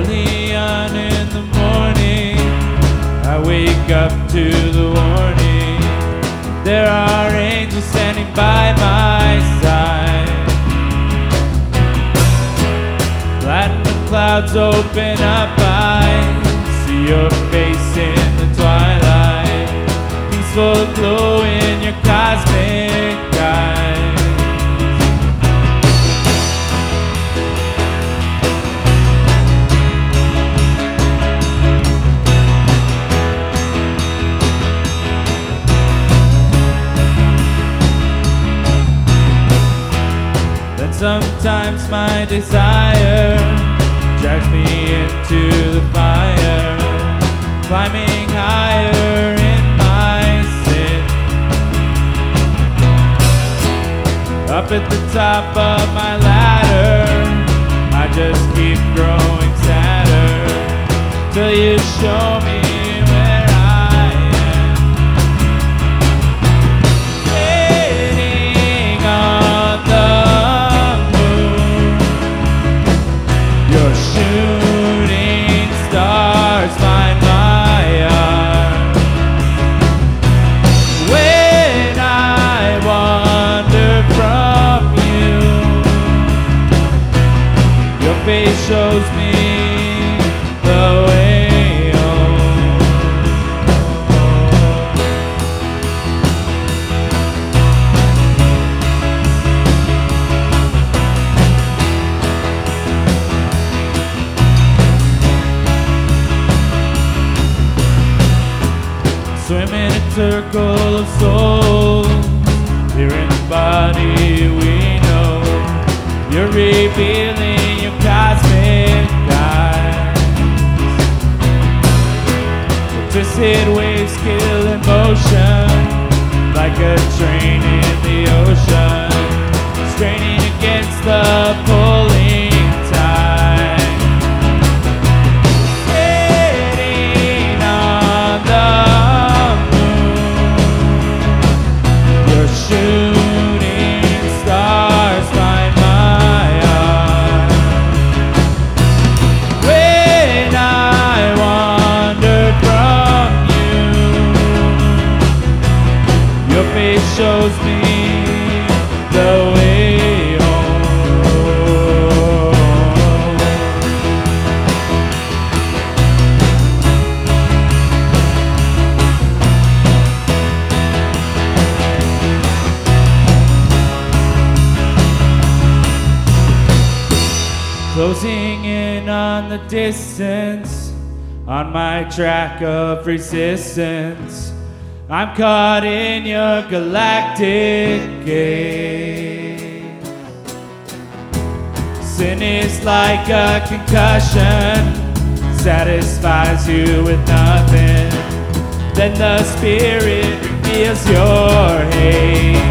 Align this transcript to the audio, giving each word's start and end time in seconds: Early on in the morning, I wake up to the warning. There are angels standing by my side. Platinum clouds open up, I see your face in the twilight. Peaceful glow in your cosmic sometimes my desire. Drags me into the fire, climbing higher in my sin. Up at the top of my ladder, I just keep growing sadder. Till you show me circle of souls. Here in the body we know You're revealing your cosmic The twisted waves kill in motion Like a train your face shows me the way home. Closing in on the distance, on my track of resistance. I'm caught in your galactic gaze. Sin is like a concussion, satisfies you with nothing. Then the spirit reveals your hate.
Early 0.00 0.54
on 0.54 0.96
in 0.96 1.28
the 1.28 1.42
morning, 1.60 2.38
I 3.26 3.42
wake 3.44 3.90
up 3.90 4.10
to 4.30 4.44
the 4.72 4.86
warning. 4.96 5.78
There 6.64 6.88
are 6.88 7.28
angels 7.36 7.84
standing 7.84 8.32
by 8.34 8.72
my 8.80 9.28
side. 9.60 10.28
Platinum 13.42 14.08
clouds 14.08 14.56
open 14.56 15.20
up, 15.20 15.52
I 15.58 16.08
see 16.86 17.08
your 17.12 17.28
face 17.52 17.96
in 17.98 18.28
the 18.40 18.48
twilight. 18.56 19.68
Peaceful 20.30 20.94
glow 20.94 21.42
in 21.44 21.82
your 21.82 21.96
cosmic 22.04 23.19
sometimes 41.50 41.90
my 41.90 42.24
desire. 42.26 43.36
Drags 44.20 44.48
me 44.54 44.66
into 45.00 45.42
the 45.76 45.82
fire, 45.92 46.78
climbing 47.66 48.28
higher 48.28 49.34
in 49.52 49.62
my 49.84 50.22
sin. 50.62 51.02
Up 54.48 54.70
at 54.70 54.84
the 54.90 55.00
top 55.12 55.56
of 55.56 55.86
my 56.00 56.16
ladder, 56.28 57.02
I 58.02 58.04
just 58.20 58.42
keep 58.54 58.78
growing 58.94 59.54
sadder. 59.66 60.30
Till 61.32 61.52
you 61.52 61.78
show 61.98 62.40
me 62.46 62.59
circle 110.10 110.96
of 111.00 111.08
souls. 111.20 112.30
Here 113.00 113.08
in 113.08 113.28
the 113.28 113.46
body 113.48 114.48
we 114.60 115.00
know 115.06 115.40
You're 116.30 116.52
revealing 116.52 117.82
your 117.82 117.96
cosmic 118.02 119.08
The 122.92 123.10
twisted 123.10 123.68
waves 123.74 124.14
kill 124.18 124.66
in 124.66 124.80
motion 124.80 125.64
Like 126.54 126.76
a 126.78 126.96
train 127.16 127.39
your 156.60 156.72
face 156.72 157.16
shows 157.16 157.56
me 157.64 157.80
the 159.12 159.52
way 159.54 160.36
home. 160.38 160.82
Closing 177.94 178.64
in 178.64 179.08
on 179.08 179.48
the 179.48 179.58
distance, 179.68 180.92
on 181.46 181.72
my 181.72 182.04
track 182.04 182.60
of 182.60 183.06
resistance. 183.06 184.59
I'm 185.12 185.34
caught 185.34 185.82
in 185.82 186.24
your 186.24 186.62
galactic 186.70 188.24
gaze. 188.24 190.06
Sin 192.00 192.40
is 192.40 192.84
like 192.84 193.28
a 193.28 193.60
concussion, 193.66 194.94
satisfies 195.58 196.68
you 196.68 197.02
with 197.02 197.18
nothing. 197.26 198.08
Then 198.94 199.18
the 199.18 199.42
spirit 199.42 200.40
reveals 200.44 201.04
your 201.08 201.90
hate. 201.90 202.69